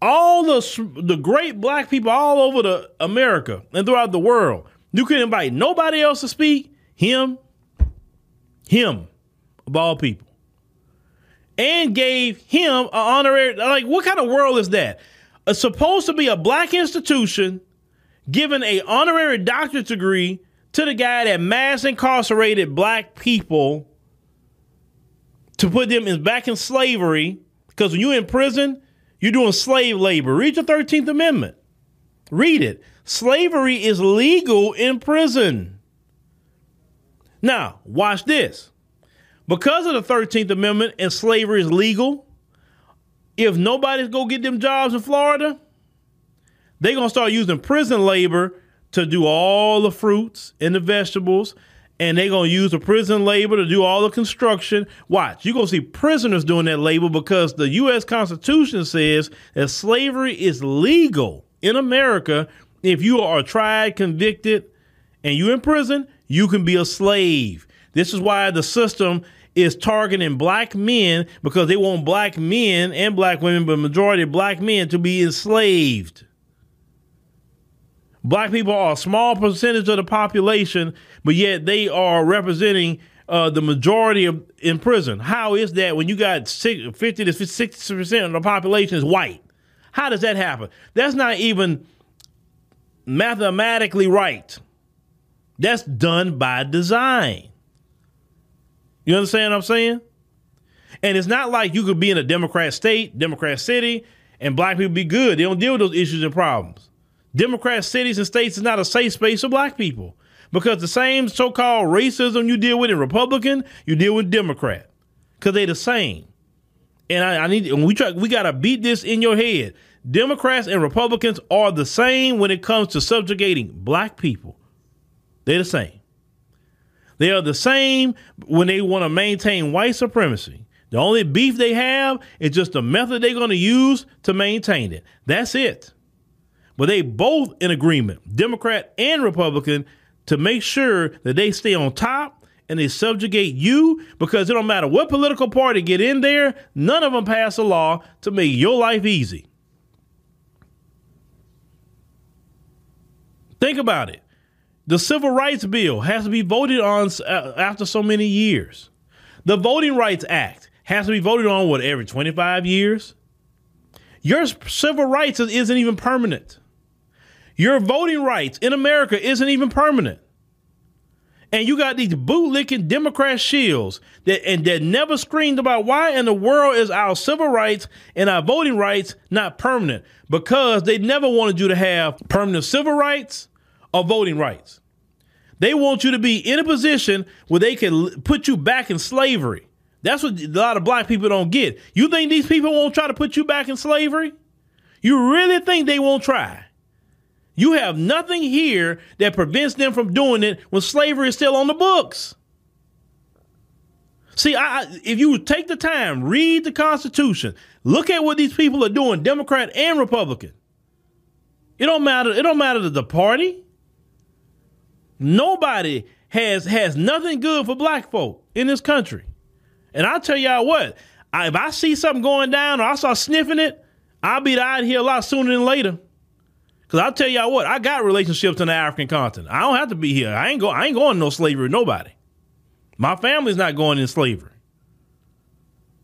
all 0.00 0.44
the 0.44 0.90
the 1.02 1.16
great 1.16 1.60
black 1.60 1.88
people 1.88 2.10
all 2.10 2.40
over 2.42 2.62
the 2.62 2.90
America 3.00 3.62
and 3.72 3.86
throughout 3.86 4.12
the 4.12 4.18
world, 4.18 4.66
You 4.92 5.06
couldn't 5.06 5.24
invite 5.24 5.52
nobody 5.52 6.00
else 6.00 6.20
to 6.20 6.28
speak. 6.28 6.72
Him, 6.94 7.38
him, 8.68 9.08
of 9.66 9.76
all 9.76 9.96
people, 9.96 10.28
and 11.58 11.94
gave 11.94 12.38
him 12.38 12.84
an 12.84 12.88
honorary. 12.92 13.56
Like, 13.56 13.84
what 13.84 14.04
kind 14.04 14.20
of 14.20 14.28
world 14.28 14.58
is 14.58 14.70
that? 14.70 15.00
It's 15.46 15.60
supposed 15.60 16.06
to 16.06 16.12
be 16.12 16.28
a 16.28 16.36
black 16.36 16.72
institution 16.72 17.60
giving 18.30 18.62
a 18.62 18.80
honorary 18.82 19.38
doctorate 19.38 19.86
degree 19.86 20.40
to 20.72 20.84
the 20.84 20.94
guy 20.94 21.24
that 21.24 21.40
mass 21.40 21.84
incarcerated 21.84 22.74
black 22.74 23.14
people 23.14 23.86
to 25.58 25.70
put 25.70 25.88
them 25.88 26.06
in, 26.06 26.22
back 26.22 26.48
in 26.48 26.56
slavery. 26.56 27.38
Because 27.74 27.92
when 27.92 28.00
you're 28.00 28.14
in 28.14 28.26
prison, 28.26 28.82
you're 29.20 29.32
doing 29.32 29.52
slave 29.52 29.96
labor. 29.96 30.34
Read 30.34 30.54
the 30.54 30.62
13th 30.62 31.08
Amendment. 31.08 31.56
Read 32.30 32.62
it. 32.62 32.82
Slavery 33.04 33.84
is 33.84 34.00
legal 34.00 34.72
in 34.72 35.00
prison. 35.00 35.78
Now, 37.42 37.80
watch 37.84 38.24
this. 38.24 38.70
Because 39.46 39.86
of 39.86 39.94
the 39.94 40.14
13th 40.14 40.50
Amendment 40.50 40.94
and 40.98 41.12
slavery 41.12 41.60
is 41.60 41.70
legal, 41.70 42.26
if 43.36 43.56
nobody's 43.56 44.08
going 44.08 44.28
to 44.28 44.34
get 44.34 44.42
them 44.42 44.60
jobs 44.60 44.94
in 44.94 45.00
Florida, 45.00 45.58
they're 46.80 46.94
going 46.94 47.06
to 47.06 47.10
start 47.10 47.32
using 47.32 47.58
prison 47.58 48.04
labor 48.04 48.54
to 48.92 49.04
do 49.04 49.26
all 49.26 49.82
the 49.82 49.90
fruits 49.90 50.54
and 50.60 50.74
the 50.74 50.80
vegetables, 50.80 51.54
and 52.00 52.18
they're 52.18 52.28
going 52.28 52.50
to 52.50 52.54
use 52.54 52.72
the 52.72 52.80
prison 52.80 53.24
labor 53.24 53.56
to 53.56 53.66
do 53.66 53.82
all 53.82 54.02
the 54.02 54.10
construction. 54.10 54.86
Watch, 55.08 55.44
you're 55.44 55.54
going 55.54 55.66
to 55.66 55.70
see 55.70 55.80
prisoners 55.80 56.44
doing 56.44 56.66
that 56.66 56.78
labor 56.78 57.08
because 57.08 57.54
the 57.54 57.68
U.S. 57.68 58.04
Constitution 58.04 58.84
says 58.84 59.30
that 59.54 59.68
slavery 59.68 60.34
is 60.34 60.62
legal 60.64 61.44
in 61.62 61.76
America. 61.76 62.48
If 62.82 63.02
you 63.02 63.20
are 63.20 63.42
tried, 63.42 63.96
convicted, 63.96 64.64
and 65.22 65.36
you're 65.36 65.54
in 65.54 65.60
prison, 65.60 66.08
you 66.26 66.48
can 66.48 66.64
be 66.64 66.76
a 66.76 66.84
slave. 66.84 67.66
This 67.92 68.12
is 68.12 68.20
why 68.20 68.50
the 68.50 68.62
system 68.62 69.22
is 69.54 69.76
targeting 69.76 70.36
black 70.36 70.74
men 70.74 71.26
because 71.42 71.68
they 71.68 71.76
want 71.76 72.04
black 72.04 72.36
men 72.36 72.92
and 72.92 73.14
black 73.14 73.40
women, 73.40 73.64
but 73.64 73.78
majority 73.78 74.24
of 74.24 74.32
black 74.32 74.60
men 74.60 74.88
to 74.88 74.98
be 74.98 75.22
enslaved. 75.22 76.24
Black 78.24 78.50
people 78.50 78.72
are 78.72 78.92
a 78.92 78.96
small 78.96 79.36
percentage 79.36 79.88
of 79.88 79.96
the 79.96 80.04
population, 80.04 80.94
but 81.24 81.34
yet 81.34 81.66
they 81.66 81.88
are 81.88 82.24
representing 82.24 83.00
uh, 83.28 83.50
the 83.50 83.62
majority 83.62 84.26
of 84.26 84.44
in 84.58 84.78
prison. 84.78 85.18
How 85.18 85.54
is 85.54 85.72
that 85.74 85.96
when 85.96 86.08
you 86.08 86.16
got 86.16 86.48
50 86.48 86.92
to 87.24 87.32
60 87.32 87.94
percent 87.94 88.24
of 88.24 88.32
the 88.32 88.40
population 88.40 88.98
is 88.98 89.04
white? 89.04 89.42
How 89.92 90.10
does 90.10 90.20
that 90.20 90.36
happen? 90.36 90.68
That's 90.92 91.14
not 91.14 91.36
even 91.38 91.86
mathematically 93.06 94.06
right. 94.06 94.56
That's 95.58 95.82
done 95.82 96.36
by 96.36 96.64
design. 96.64 97.48
You 99.04 99.16
understand 99.16 99.52
what 99.52 99.56
I'm 99.56 99.62
saying? 99.62 100.00
And 101.02 101.16
it's 101.16 101.26
not 101.26 101.50
like 101.50 101.74
you 101.74 101.84
could 101.84 102.00
be 102.00 102.10
in 102.10 102.18
a 102.18 102.22
Democrat 102.22 102.72
state, 102.74 103.18
Democrat 103.18 103.60
city, 103.60 104.04
and 104.40 104.56
black 104.56 104.76
people 104.76 104.94
be 104.94 105.04
good. 105.04 105.38
They 105.38 105.42
don't 105.42 105.58
deal 105.60 105.72
with 105.72 105.80
those 105.80 105.94
issues 105.94 106.22
and 106.22 106.32
problems. 106.32 106.88
Democrat 107.36 107.84
cities 107.84 108.18
and 108.18 108.26
states 108.26 108.56
is 108.56 108.62
not 108.62 108.78
a 108.78 108.84
safe 108.84 109.12
space 109.12 109.42
for 109.42 109.48
black 109.48 109.76
people 109.76 110.16
because 110.54 110.80
the 110.80 110.88
same 110.88 111.28
so-called 111.28 111.88
racism 111.88 112.46
you 112.46 112.56
deal 112.56 112.78
with 112.78 112.90
in 112.90 112.98
Republican, 112.98 113.64
you 113.86 113.96
deal 113.96 114.14
with 114.14 114.30
Democrat 114.30 114.88
because 115.34 115.52
they're 115.52 115.66
the 115.66 115.74
same. 115.74 116.26
And 117.10 117.24
I, 117.24 117.44
I 117.44 117.46
need 117.48 117.66
and 117.66 117.84
we 117.84 117.94
try 117.94 118.12
we 118.12 118.28
gotta 118.28 118.52
beat 118.52 118.82
this 118.82 119.04
in 119.04 119.20
your 119.20 119.36
head. 119.36 119.74
Democrats 120.08 120.68
and 120.68 120.80
Republicans 120.80 121.40
are 121.50 121.72
the 121.72 121.84
same 121.84 122.38
when 122.38 122.50
it 122.50 122.62
comes 122.62 122.88
to 122.88 123.00
subjugating 123.00 123.72
black 123.74 124.16
people. 124.16 124.56
They're 125.44 125.58
the 125.58 125.64
same. 125.64 126.00
They 127.18 127.30
are 127.30 127.42
the 127.42 127.54
same 127.54 128.14
when 128.46 128.68
they 128.68 128.80
want 128.80 129.02
to 129.02 129.08
maintain 129.08 129.72
white 129.72 129.96
supremacy. 129.96 130.66
The 130.90 130.98
only 130.98 131.24
beef 131.24 131.56
they 131.56 131.74
have 131.74 132.20
is 132.38 132.50
just 132.50 132.72
the 132.72 132.82
method 132.82 133.22
they're 133.22 133.34
going 133.34 133.50
to 133.50 133.56
use 133.56 134.06
to 134.22 134.32
maintain 134.32 134.92
it. 134.92 135.02
That's 135.26 135.54
it. 135.54 135.92
But 136.76 136.86
they 136.86 137.02
both 137.02 137.54
in 137.60 137.70
agreement, 137.70 138.36
Democrat 138.36 138.94
and 138.98 139.22
Republican, 139.22 139.86
to 140.26 140.36
make 140.36 140.62
sure 140.62 141.10
that 141.22 141.36
they 141.36 141.50
stay 141.50 141.74
on 141.74 141.92
top 141.94 142.46
and 142.68 142.78
they 142.78 142.88
subjugate 142.88 143.54
you 143.54 144.04
because 144.18 144.48
it 144.48 144.54
don't 144.54 144.66
matter 144.66 144.88
what 144.88 145.08
political 145.08 145.50
party 145.50 145.82
get 145.82 146.00
in 146.00 146.20
there, 146.20 146.54
none 146.74 147.02
of 147.02 147.12
them 147.12 147.24
pass 147.24 147.58
a 147.58 147.62
law 147.62 148.02
to 148.22 148.30
make 148.30 148.54
your 148.54 148.78
life 148.78 149.04
easy. 149.04 149.46
Think 153.60 153.78
about 153.78 154.10
it. 154.10 154.22
The 154.86 154.98
Civil 154.98 155.30
Rights 155.30 155.64
Bill 155.64 156.02
has 156.02 156.24
to 156.24 156.30
be 156.30 156.42
voted 156.42 156.80
on 156.80 157.08
uh, 157.26 157.54
after 157.56 157.86
so 157.86 158.02
many 158.02 158.26
years. 158.26 158.90
The 159.46 159.56
Voting 159.56 159.96
Rights 159.96 160.24
Act 160.28 160.70
has 160.84 161.06
to 161.06 161.12
be 161.12 161.20
voted 161.20 161.46
on, 161.46 161.68
what, 161.68 161.80
every 161.80 162.04
25 162.04 162.66
years? 162.66 163.14
Your 164.20 164.46
civil 164.46 165.06
rights 165.06 165.40
isn't 165.40 165.76
even 165.76 165.96
permanent. 165.96 166.58
Your 167.56 167.80
voting 167.80 168.22
rights 168.22 168.58
in 168.58 168.72
America 168.72 169.20
isn't 169.20 169.48
even 169.48 169.68
permanent. 169.68 170.20
And 171.52 171.68
you 171.68 171.78
got 171.78 171.96
these 171.96 172.08
bootlicking 172.08 172.88
Democrat 172.88 173.38
shields 173.40 174.00
that 174.24 174.44
and 174.44 174.64
that 174.64 174.82
never 174.82 175.16
screamed 175.16 175.60
about 175.60 175.84
why 175.84 176.10
in 176.10 176.24
the 176.24 176.34
world 176.34 176.74
is 176.74 176.90
our 176.90 177.14
civil 177.14 177.46
rights 177.46 177.86
and 178.16 178.28
our 178.28 178.42
voting 178.42 178.76
rights 178.76 179.14
not 179.30 179.56
permanent? 179.56 180.04
Because 180.28 180.82
they 180.82 180.98
never 180.98 181.28
wanted 181.28 181.60
you 181.60 181.68
to 181.68 181.76
have 181.76 182.20
permanent 182.28 182.64
civil 182.64 182.94
rights 182.94 183.46
or 183.92 184.02
voting 184.02 184.36
rights. 184.36 184.80
They 185.60 185.74
want 185.74 186.02
you 186.02 186.10
to 186.10 186.18
be 186.18 186.38
in 186.38 186.58
a 186.58 186.64
position 186.64 187.24
where 187.46 187.60
they 187.60 187.76
can 187.76 188.20
put 188.22 188.48
you 188.48 188.56
back 188.56 188.90
in 188.90 188.98
slavery. 188.98 189.68
That's 190.02 190.24
what 190.24 190.40
a 190.40 190.48
lot 190.48 190.76
of 190.76 190.82
black 190.82 191.06
people 191.06 191.28
don't 191.28 191.50
get. 191.50 191.78
You 191.94 192.08
think 192.08 192.30
these 192.30 192.48
people 192.48 192.72
won't 192.72 192.94
try 192.94 193.06
to 193.06 193.14
put 193.14 193.36
you 193.36 193.44
back 193.44 193.68
in 193.68 193.76
slavery? 193.76 194.32
You 195.02 195.30
really 195.32 195.60
think 195.60 195.86
they 195.86 196.00
won't 196.00 196.24
try? 196.24 196.63
You 197.54 197.72
have 197.72 197.96
nothing 197.96 198.42
here 198.42 199.00
that 199.18 199.34
prevents 199.34 199.74
them 199.74 199.92
from 199.92 200.12
doing 200.12 200.42
it 200.42 200.60
when 200.70 200.82
slavery 200.82 201.28
is 201.28 201.34
still 201.34 201.54
on 201.56 201.66
the 201.66 201.74
books. 201.74 202.34
See, 204.36 204.56
I, 204.56 204.86
if 205.04 205.18
you 205.20 205.38
take 205.38 205.68
the 205.68 205.76
time, 205.76 206.24
read 206.24 206.64
the 206.64 206.72
Constitution, 206.72 207.54
look 207.84 208.10
at 208.10 208.24
what 208.24 208.36
these 208.36 208.52
people 208.52 208.84
are 208.84 208.88
doing, 208.88 209.22
Democrat 209.22 209.74
and 209.76 209.98
Republican. 209.98 210.52
It 211.78 211.86
don't 211.86 212.02
matter. 212.02 212.30
It 212.30 212.42
don't 212.42 212.58
matter 212.58 212.88
the 212.88 213.04
party. 213.04 213.64
Nobody 215.18 216.04
has 216.28 216.64
has 216.64 216.96
nothing 216.96 217.38
good 217.38 217.66
for 217.66 217.76
black 217.76 218.10
folk 218.10 218.44
in 218.54 218.66
this 218.66 218.80
country. 218.80 219.24
And 219.92 220.06
I'll 220.06 220.20
tell 220.20 220.36
y'all 220.36 220.66
what, 220.66 220.96
I, 221.32 221.46
if 221.46 221.54
I 221.54 221.70
see 221.70 221.94
something 221.94 222.22
going 222.22 222.50
down 222.50 222.80
or 222.80 222.84
I 222.84 222.96
start 222.96 223.18
sniffing 223.18 223.60
it, 223.60 223.84
I'll 224.22 224.40
be 224.40 224.58
out 224.58 224.82
here 224.82 224.98
a 224.98 225.02
lot 225.02 225.24
sooner 225.24 225.52
than 225.52 225.64
later. 225.64 225.98
Cause 226.94 227.00
I'll 227.00 227.12
tell 227.12 227.26
y'all 227.26 227.50
what, 227.50 227.66
I 227.66 227.80
got 227.80 228.04
relationships 228.04 228.60
in 228.60 228.68
the 228.68 228.72
African 228.72 229.08
continent. 229.08 229.52
I 229.52 229.62
don't 229.62 229.74
have 229.74 229.88
to 229.88 229.96
be 229.96 230.14
here. 230.14 230.32
I 230.32 230.50
ain't 230.50 230.60
go. 230.60 230.68
I 230.68 230.86
ain't 230.86 230.94
going 230.94 231.18
no 231.18 231.28
slavery. 231.28 231.68
Nobody. 231.68 232.12
My 232.96 233.16
family's 233.16 233.56
not 233.56 233.74
going 233.74 233.98
in 233.98 234.06
slavery. 234.06 234.52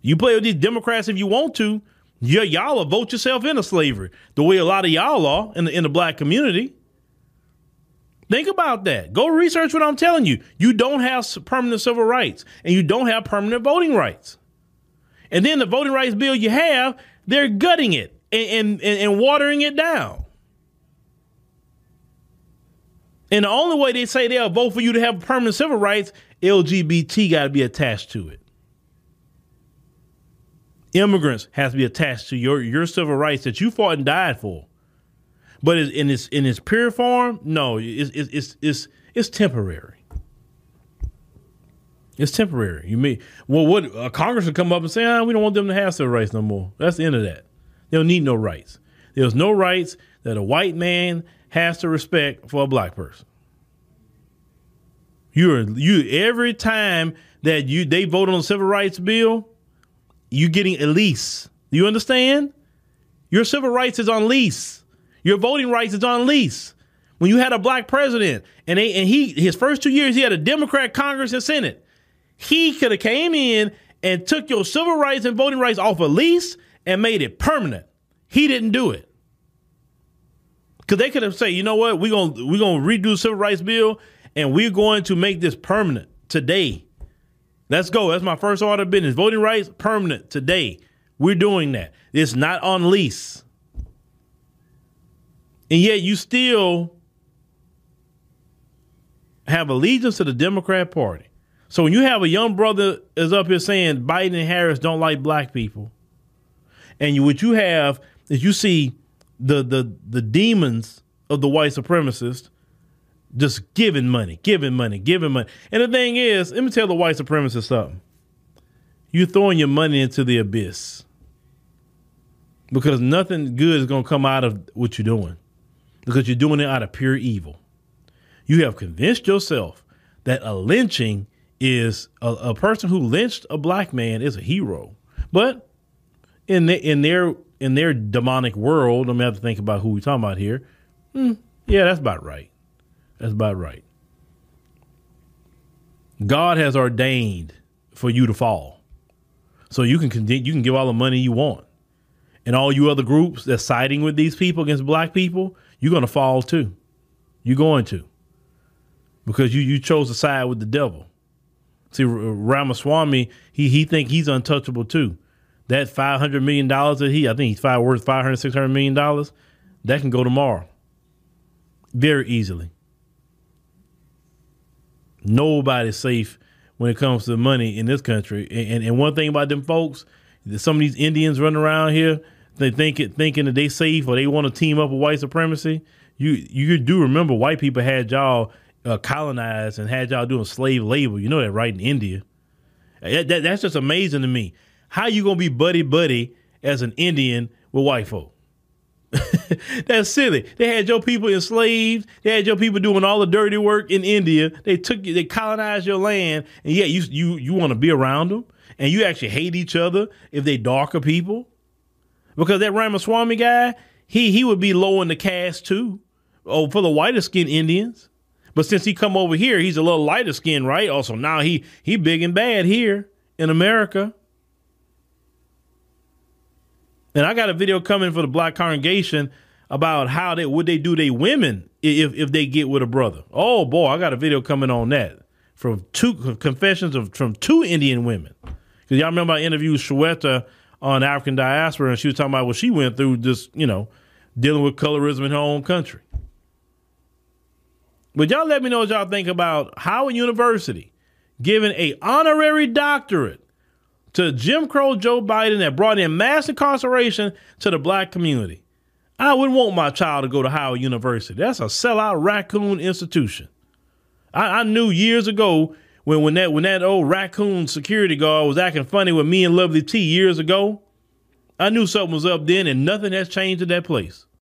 You 0.02 0.16
play 0.16 0.34
with 0.34 0.42
these 0.42 0.56
Democrats 0.56 1.06
if 1.06 1.16
you 1.16 1.28
want 1.28 1.54
to. 1.54 1.80
Yeah, 2.18 2.42
y'all 2.42 2.74
will 2.74 2.86
vote 2.86 3.12
yourself 3.12 3.44
into 3.44 3.62
slavery 3.62 4.10
the 4.34 4.42
way 4.42 4.56
a 4.56 4.64
lot 4.64 4.84
of 4.84 4.90
y'all 4.90 5.26
are 5.26 5.52
in 5.54 5.66
the 5.66 5.70
in 5.70 5.84
the 5.84 5.88
black 5.88 6.16
community. 6.16 6.74
Think 8.28 8.48
about 8.48 8.82
that. 8.86 9.12
Go 9.12 9.28
research 9.28 9.72
what 9.72 9.84
I'm 9.84 9.94
telling 9.94 10.26
you. 10.26 10.42
You 10.58 10.72
don't 10.72 11.02
have 11.02 11.24
permanent 11.44 11.80
civil 11.82 12.02
rights 12.02 12.44
and 12.64 12.74
you 12.74 12.82
don't 12.82 13.06
have 13.06 13.22
permanent 13.22 13.62
voting 13.62 13.94
rights. 13.94 14.38
And 15.30 15.46
then 15.46 15.60
the 15.60 15.66
voting 15.66 15.92
rights 15.92 16.16
bill 16.16 16.34
you 16.34 16.50
have, 16.50 16.98
they're 17.28 17.46
gutting 17.46 17.92
it 17.92 18.12
and, 18.32 18.82
and, 18.82 18.98
and 18.98 19.20
watering 19.20 19.60
it 19.60 19.76
down. 19.76 20.24
And 23.30 23.44
the 23.44 23.48
only 23.48 23.78
way 23.78 23.92
they 23.92 24.06
say 24.06 24.26
they'll 24.28 24.50
vote 24.50 24.74
for 24.74 24.80
you 24.80 24.92
to 24.92 25.00
have 25.00 25.20
permanent 25.20 25.54
civil 25.54 25.76
rights, 25.76 26.12
LGBT 26.42 27.30
got 27.30 27.44
to 27.44 27.48
be 27.48 27.62
attached 27.62 28.10
to 28.12 28.28
it. 28.28 28.40
Immigrants 30.92 31.46
has 31.52 31.72
to 31.72 31.78
be 31.78 31.84
attached 31.84 32.30
to 32.30 32.36
your, 32.36 32.60
your 32.60 32.86
civil 32.86 33.14
rights 33.14 33.44
that 33.44 33.60
you 33.60 33.70
fought 33.70 33.94
and 33.94 34.04
died 34.04 34.40
for. 34.40 34.66
But 35.62 35.78
in 35.78 36.10
its 36.10 36.26
in 36.28 36.46
its 36.46 36.58
pure 36.58 36.90
form, 36.90 37.38
no, 37.44 37.78
it's 37.78 38.10
it's 38.10 38.56
it's 38.62 38.88
it's 39.14 39.28
temporary. 39.28 39.98
It's 42.16 42.32
temporary. 42.32 42.88
You 42.88 42.96
mean 42.96 43.20
well, 43.46 43.66
what 43.66 43.84
a 43.94 44.10
Congress 44.10 44.46
would 44.46 44.54
come 44.54 44.72
up 44.72 44.82
and 44.82 44.90
say, 44.90 45.04
ah, 45.04 45.22
we 45.22 45.32
don't 45.32 45.42
want 45.42 45.54
them 45.54 45.68
to 45.68 45.74
have 45.74 45.94
civil 45.94 46.12
rights 46.12 46.32
no 46.32 46.42
more. 46.42 46.72
That's 46.78 46.96
the 46.96 47.04
end 47.04 47.14
of 47.14 47.22
that. 47.24 47.44
They 47.90 47.98
don't 47.98 48.06
need 48.06 48.22
no 48.22 48.34
rights. 48.34 48.78
There's 49.14 49.34
no 49.34 49.50
rights 49.50 49.96
that 50.22 50.36
a 50.36 50.42
white 50.42 50.76
man 50.76 51.24
has 51.50 51.78
to 51.78 51.88
respect 51.88 52.48
for 52.48 52.64
a 52.64 52.66
black 52.66 52.94
person. 52.94 53.26
You're 55.32 55.68
you 55.70 56.08
every 56.26 56.54
time 56.54 57.14
that 57.42 57.66
you 57.66 57.84
they 57.84 58.04
vote 58.04 58.28
on 58.28 58.38
the 58.38 58.42
civil 58.42 58.66
rights 58.66 58.98
bill, 58.98 59.48
you're 60.30 60.48
getting 60.48 60.80
a 60.80 60.86
lease. 60.86 61.48
You 61.70 61.86
understand? 61.86 62.52
Your 63.30 63.44
civil 63.44 63.70
rights 63.70 63.98
is 63.98 64.08
on 64.08 64.26
lease. 64.26 64.82
Your 65.22 65.38
voting 65.38 65.70
rights 65.70 65.94
is 65.94 66.02
on 66.02 66.26
lease. 66.26 66.74
when 67.18 67.28
you 67.28 67.36
had 67.36 67.52
a 67.52 67.58
black 67.58 67.86
president 67.86 68.44
and 68.66 68.78
they 68.78 68.94
and 68.94 69.08
he 69.08 69.32
his 69.32 69.54
first 69.54 69.82
two 69.82 69.90
years 69.90 70.14
he 70.14 70.22
had 70.22 70.32
a 70.32 70.38
Democrat 70.38 70.94
Congress 70.94 71.32
and 71.32 71.42
Senate. 71.42 71.84
He 72.36 72.72
could 72.74 72.90
have 72.90 73.00
came 73.00 73.34
in 73.34 73.72
and 74.02 74.26
took 74.26 74.48
your 74.48 74.64
civil 74.64 74.96
rights 74.96 75.26
and 75.26 75.36
voting 75.36 75.58
rights 75.58 75.78
off 75.78 76.00
a 76.00 76.04
lease 76.04 76.56
and 76.86 77.02
made 77.02 77.20
it 77.20 77.38
permanent. 77.38 77.84
He 78.28 78.48
didn't 78.48 78.70
do 78.70 78.90
it. 78.90 79.09
Cause 80.90 80.98
they 80.98 81.10
could 81.10 81.22
have 81.22 81.36
said, 81.36 81.52
you 81.52 81.62
know 81.62 81.76
what, 81.76 82.00
we're 82.00 82.10
gonna 82.10 82.44
we're 82.44 82.58
gonna 82.58 82.84
redo 82.84 83.12
the 83.12 83.16
civil 83.16 83.36
rights 83.36 83.62
bill 83.62 84.00
and 84.34 84.52
we're 84.52 84.72
going 84.72 85.04
to 85.04 85.14
make 85.14 85.40
this 85.40 85.54
permanent 85.54 86.08
today. 86.28 86.84
Let's 87.68 87.90
go. 87.90 88.10
That's 88.10 88.24
my 88.24 88.34
first 88.34 88.60
order 88.60 88.82
of 88.82 88.90
business. 88.90 89.14
Voting 89.14 89.40
rights 89.40 89.70
permanent 89.78 90.30
today. 90.30 90.80
We're 91.16 91.36
doing 91.36 91.70
that. 91.72 91.94
It's 92.12 92.34
not 92.34 92.60
on 92.64 92.90
lease. 92.90 93.44
And 95.70 95.80
yet 95.80 96.00
you 96.00 96.16
still 96.16 96.96
have 99.46 99.70
allegiance 99.70 100.16
to 100.16 100.24
the 100.24 100.32
Democrat 100.32 100.90
Party. 100.90 101.28
So 101.68 101.84
when 101.84 101.92
you 101.92 102.00
have 102.00 102.24
a 102.24 102.28
young 102.28 102.56
brother 102.56 102.98
is 103.16 103.32
up 103.32 103.46
here 103.46 103.60
saying 103.60 104.02
Biden 104.06 104.34
and 104.34 104.48
Harris 104.48 104.80
don't 104.80 104.98
like 104.98 105.22
black 105.22 105.52
people, 105.52 105.92
and 106.98 107.14
you, 107.14 107.22
what 107.22 107.42
you 107.42 107.52
have 107.52 108.00
is 108.28 108.42
you 108.42 108.52
see 108.52 108.96
the 109.40 109.62
the 109.62 109.96
the 110.08 110.22
demons 110.22 111.02
of 111.28 111.40
the 111.40 111.48
white 111.48 111.72
supremacists 111.72 112.50
just 113.36 113.72
giving 113.74 114.08
money, 114.08 114.40
giving 114.42 114.74
money, 114.74 114.98
giving 114.98 115.32
money. 115.32 115.48
And 115.70 115.82
the 115.82 115.88
thing 115.88 116.16
is, 116.16 116.52
let 116.52 116.64
me 116.64 116.70
tell 116.70 116.86
the 116.86 116.94
white 116.94 117.16
supremacists 117.16 117.64
something. 117.64 118.00
You're 119.12 119.26
throwing 119.26 119.58
your 119.58 119.68
money 119.68 120.00
into 120.00 120.24
the 120.24 120.38
abyss 120.38 121.04
because 122.72 123.00
nothing 123.00 123.56
good 123.56 123.80
is 123.80 123.86
going 123.86 124.04
to 124.04 124.08
come 124.08 124.26
out 124.26 124.44
of 124.44 124.68
what 124.74 124.98
you're 124.98 125.04
doing 125.04 125.36
because 126.04 126.28
you're 126.28 126.36
doing 126.36 126.60
it 126.60 126.66
out 126.66 126.82
of 126.82 126.92
pure 126.92 127.16
evil. 127.16 127.58
You 128.46 128.64
have 128.64 128.76
convinced 128.76 129.26
yourself 129.26 129.84
that 130.24 130.42
a 130.42 130.54
lynching 130.54 131.26
is 131.60 132.08
a, 132.22 132.28
a 132.28 132.54
person 132.54 132.88
who 132.88 132.98
lynched 132.98 133.46
a 133.50 133.58
black 133.58 133.92
man 133.92 134.22
is 134.22 134.36
a 134.36 134.40
hero. 134.40 134.96
But 135.32 135.69
in 136.50 136.66
the, 136.66 136.76
in 136.84 137.02
their 137.02 137.36
in 137.60 137.76
their 137.76 137.94
demonic 137.94 138.56
world, 138.56 139.08
I'm 139.08 139.18
gonna 139.18 139.26
have 139.26 139.36
to 139.36 139.40
think 139.40 139.60
about 139.60 139.82
who 139.82 139.90
we're 139.90 140.00
talking 140.00 140.24
about 140.24 140.36
here. 140.36 140.66
Hmm, 141.12 141.34
yeah, 141.66 141.84
that's 141.84 142.00
about 142.00 142.24
right. 142.24 142.50
That's 143.18 143.32
about 143.32 143.56
right. 143.56 143.84
God 146.26 146.58
has 146.58 146.74
ordained 146.74 147.54
for 147.94 148.10
you 148.10 148.26
to 148.26 148.34
fall, 148.34 148.80
so 149.70 149.84
you 149.84 150.00
can 150.00 150.10
continue, 150.10 150.42
you 150.42 150.52
can 150.52 150.62
give 150.62 150.74
all 150.74 150.88
the 150.88 150.92
money 150.92 151.18
you 151.18 151.30
want, 151.30 151.64
and 152.44 152.56
all 152.56 152.72
you 152.72 152.90
other 152.90 153.04
groups 153.04 153.44
that's 153.44 153.64
siding 153.64 154.02
with 154.02 154.16
these 154.16 154.34
people 154.34 154.64
against 154.64 154.84
black 154.84 155.14
people, 155.14 155.56
you're 155.78 155.92
gonna 155.92 156.08
fall 156.08 156.42
too. 156.42 156.74
You're 157.44 157.56
going 157.56 157.84
to 157.86 158.04
because 159.24 159.54
you 159.54 159.60
you 159.60 159.78
chose 159.78 160.08
to 160.08 160.14
side 160.14 160.46
with 160.46 160.58
the 160.58 160.66
devil. 160.66 161.06
See, 161.92 162.02
Ramaswamy, 162.02 163.30
he 163.52 163.68
he 163.68 163.84
think 163.84 164.08
he's 164.08 164.26
untouchable 164.26 164.84
too. 164.84 165.16
That 165.70 165.88
five 165.88 166.18
hundred 166.18 166.42
million 166.42 166.66
dollars 166.66 166.98
that 166.98 167.12
he, 167.12 167.28
I 167.28 167.34
think 167.34 167.50
he's 167.50 167.60
five 167.60 167.80
worth 167.80 168.04
500, 168.04 168.36
600 168.36 168.68
million 168.68 168.92
dollars, 168.92 169.30
that 169.84 170.00
can 170.00 170.10
go 170.10 170.24
tomorrow, 170.24 170.68
very 171.94 172.28
easily. 172.28 172.70
Nobody's 175.22 175.96
safe 175.96 176.40
when 176.76 176.90
it 176.90 176.96
comes 176.96 177.26
to 177.26 177.36
money 177.36 177.78
in 177.78 177.86
this 177.86 178.00
country. 178.00 178.48
And, 178.50 178.82
and 178.82 178.98
one 178.98 179.14
thing 179.14 179.28
about 179.28 179.48
them 179.48 179.62
folks, 179.62 180.04
some 180.56 180.74
of 180.74 180.80
these 180.80 180.96
Indians 180.96 181.38
running 181.38 181.62
around 181.62 181.92
here, 181.92 182.20
they 182.56 182.72
think 182.72 182.98
it, 182.98 183.14
thinking 183.14 183.44
that 183.44 183.54
they 183.54 183.68
safe 183.68 184.08
or 184.08 184.16
they 184.16 184.26
want 184.26 184.48
to 184.48 184.52
team 184.52 184.80
up 184.80 184.90
with 184.90 185.00
white 185.00 185.20
supremacy. 185.20 185.82
You 186.16 186.32
you 186.50 186.78
do 186.78 187.00
remember 187.00 187.32
white 187.32 187.60
people 187.60 187.80
had 187.84 188.10
y'all 188.10 188.52
uh, 188.84 188.98
colonized 188.98 189.78
and 189.78 189.88
had 189.88 190.10
y'all 190.10 190.26
doing 190.26 190.44
slave 190.44 190.82
labor. 190.82 191.20
You 191.20 191.28
know 191.28 191.40
that 191.40 191.52
right 191.52 191.72
in 191.72 191.78
India. 191.78 192.22
That, 193.02 193.28
that, 193.28 193.44
that's 193.44 193.62
just 193.62 193.76
amazing 193.76 194.22
to 194.22 194.28
me. 194.28 194.52
How 194.90 195.06
you 195.06 195.24
gonna 195.24 195.36
be 195.36 195.48
buddy 195.48 195.82
buddy 195.82 196.34
as 196.62 196.82
an 196.82 196.92
Indian 196.96 197.48
with 197.72 197.84
white 197.84 198.08
folk? 198.08 198.34
that's 199.86 200.10
silly. 200.10 200.48
They 200.56 200.68
had 200.68 200.88
your 200.88 201.00
people 201.00 201.28
enslaved. 201.28 202.08
They 202.22 202.34
had 202.34 202.46
your 202.46 202.56
people 202.56 202.80
doing 202.80 203.04
all 203.04 203.20
the 203.20 203.26
dirty 203.26 203.56
work 203.56 203.90
in 203.90 204.04
India. 204.04 204.50
They 204.64 204.76
took 204.76 205.06
you, 205.06 205.14
they 205.14 205.24
colonized 205.24 205.86
your 205.86 205.96
land, 205.96 206.44
and 206.64 206.74
yet 206.74 206.90
you 206.90 207.02
you 207.02 207.36
you 207.36 207.54
want 207.54 207.70
to 207.70 207.76
be 207.76 207.90
around 207.90 208.30
them, 208.30 208.44
and 208.78 208.90
you 208.90 209.04
actually 209.04 209.28
hate 209.28 209.54
each 209.54 209.74
other 209.74 210.08
if 210.32 210.44
they 210.44 210.56
darker 210.56 211.00
people, 211.00 211.48
because 212.36 212.60
that 212.60 212.72
Ramaswamy 212.72 213.36
guy, 213.36 213.74
he 214.06 214.32
he 214.32 214.42
would 214.42 214.60
be 214.60 214.74
low 214.74 215.02
in 215.02 215.08
the 215.08 215.16
caste 215.16 215.66
too. 215.66 216.00
Oh, 216.44 216.68
for 216.68 216.82
the 216.82 216.90
whiter 216.90 217.20
skinned 217.20 217.48
Indians. 217.48 218.08
But 218.54 218.66
since 218.66 218.84
he 218.84 218.94
come 218.94 219.16
over 219.16 219.36
here, 219.36 219.60
he's 219.60 219.76
a 219.76 219.82
little 219.82 220.04
lighter 220.04 220.32
skinned, 220.32 220.66
right? 220.66 220.88
Also, 220.88 221.14
now 221.14 221.40
he 221.40 221.64
he 221.82 221.96
big 221.96 222.22
and 222.22 222.34
bad 222.34 222.64
here 222.64 223.08
in 223.38 223.50
America. 223.50 224.14
And 227.14 227.26
I 227.26 227.34
got 227.34 227.50
a 227.50 227.54
video 227.54 227.80
coming 227.80 228.12
for 228.12 228.22
the 228.22 228.28
black 228.28 228.54
congregation 228.54 229.30
about 229.68 230.08
how 230.08 230.34
they 230.34 230.46
would 230.46 230.66
they 230.66 230.78
do 230.78 230.96
they 230.96 231.10
women 231.10 231.68
if 231.82 232.14
if 232.14 232.32
they 232.32 232.46
get 232.46 232.68
with 232.68 232.82
a 232.82 232.86
brother. 232.86 233.22
Oh 233.32 233.64
boy, 233.64 233.88
I 233.88 233.98
got 233.98 234.12
a 234.12 234.16
video 234.16 234.40
coming 234.40 234.70
on 234.70 234.90
that 234.90 235.20
from 235.54 235.84
two 235.92 236.14
confessions 236.36 236.94
of 236.94 237.14
from 237.14 237.34
two 237.34 237.62
Indian 237.62 238.04
women. 238.04 238.34
Because 238.42 238.98
y'all 238.98 239.06
remember 239.06 239.34
I 239.34 239.40
interviewed 239.40 239.78
Shweta 239.78 240.46
on 240.82 241.02
African 241.02 241.36
diaspora, 241.36 241.90
and 241.90 241.98
she 241.98 242.08
was 242.08 242.16
talking 242.16 242.32
about 242.32 242.46
what 242.46 242.56
she 242.56 242.70
went 242.70 242.96
through, 242.96 243.18
just 243.18 243.54
you 243.54 243.66
know, 243.66 243.88
dealing 244.38 244.62
with 244.62 244.76
colorism 244.76 245.24
in 245.24 245.30
her 245.32 245.36
own 245.36 245.62
country. 245.62 246.00
But 248.14 248.30
y'all 248.30 248.46
let 248.46 248.62
me 248.62 248.70
know 248.70 248.80
what 248.80 248.88
y'all 248.88 249.08
think 249.08 249.28
about 249.28 249.78
Howard 249.78 250.16
University 250.16 250.92
giving 251.40 251.72
a 251.72 251.94
honorary 252.02 252.66
doctorate 252.66 253.44
to 254.14 254.32
Jim 254.32 254.66
Crow 254.66 254.96
Joe 254.96 255.22
Biden 255.22 255.58
that 255.58 255.76
brought 255.76 255.98
in 255.98 256.16
mass 256.16 256.48
incarceration 256.48 257.32
to 257.60 257.70
the 257.70 257.78
black 257.78 258.10
community. 258.10 258.62
I 259.18 259.34
wouldn't 259.34 259.56
want 259.56 259.74
my 259.76 259.90
child 259.90 260.22
to 260.22 260.28
go 260.28 260.42
to 260.42 260.48
Howard 260.48 260.80
University. 260.80 261.34
That's 261.34 261.60
a 261.60 261.64
sellout 261.64 262.22
raccoon 262.22 262.80
institution. 262.80 263.48
I, 264.32 264.60
I 264.60 264.62
knew 264.62 264.90
years 264.90 265.28
ago 265.28 265.76
when, 266.04 266.22
when 266.22 266.34
that 266.34 266.52
when 266.52 266.62
that 266.62 266.82
old 266.82 267.08
raccoon 267.08 267.66
security 267.66 268.16
guard 268.16 268.48
was 268.48 268.58
acting 268.58 268.84
funny 268.84 269.12
with 269.12 269.26
me 269.26 269.44
and 269.44 269.54
Lovely 269.54 269.82
T 269.82 269.98
years 269.98 270.38
ago. 270.38 270.82
I 271.58 271.68
knew 271.68 271.86
something 271.86 272.14
was 272.14 272.24
up 272.24 272.46
then, 272.46 272.66
and 272.66 272.86
nothing 272.86 273.12
has 273.12 273.28
changed 273.28 273.60
at 273.60 273.68
that 273.68 273.84
place. 273.84 274.24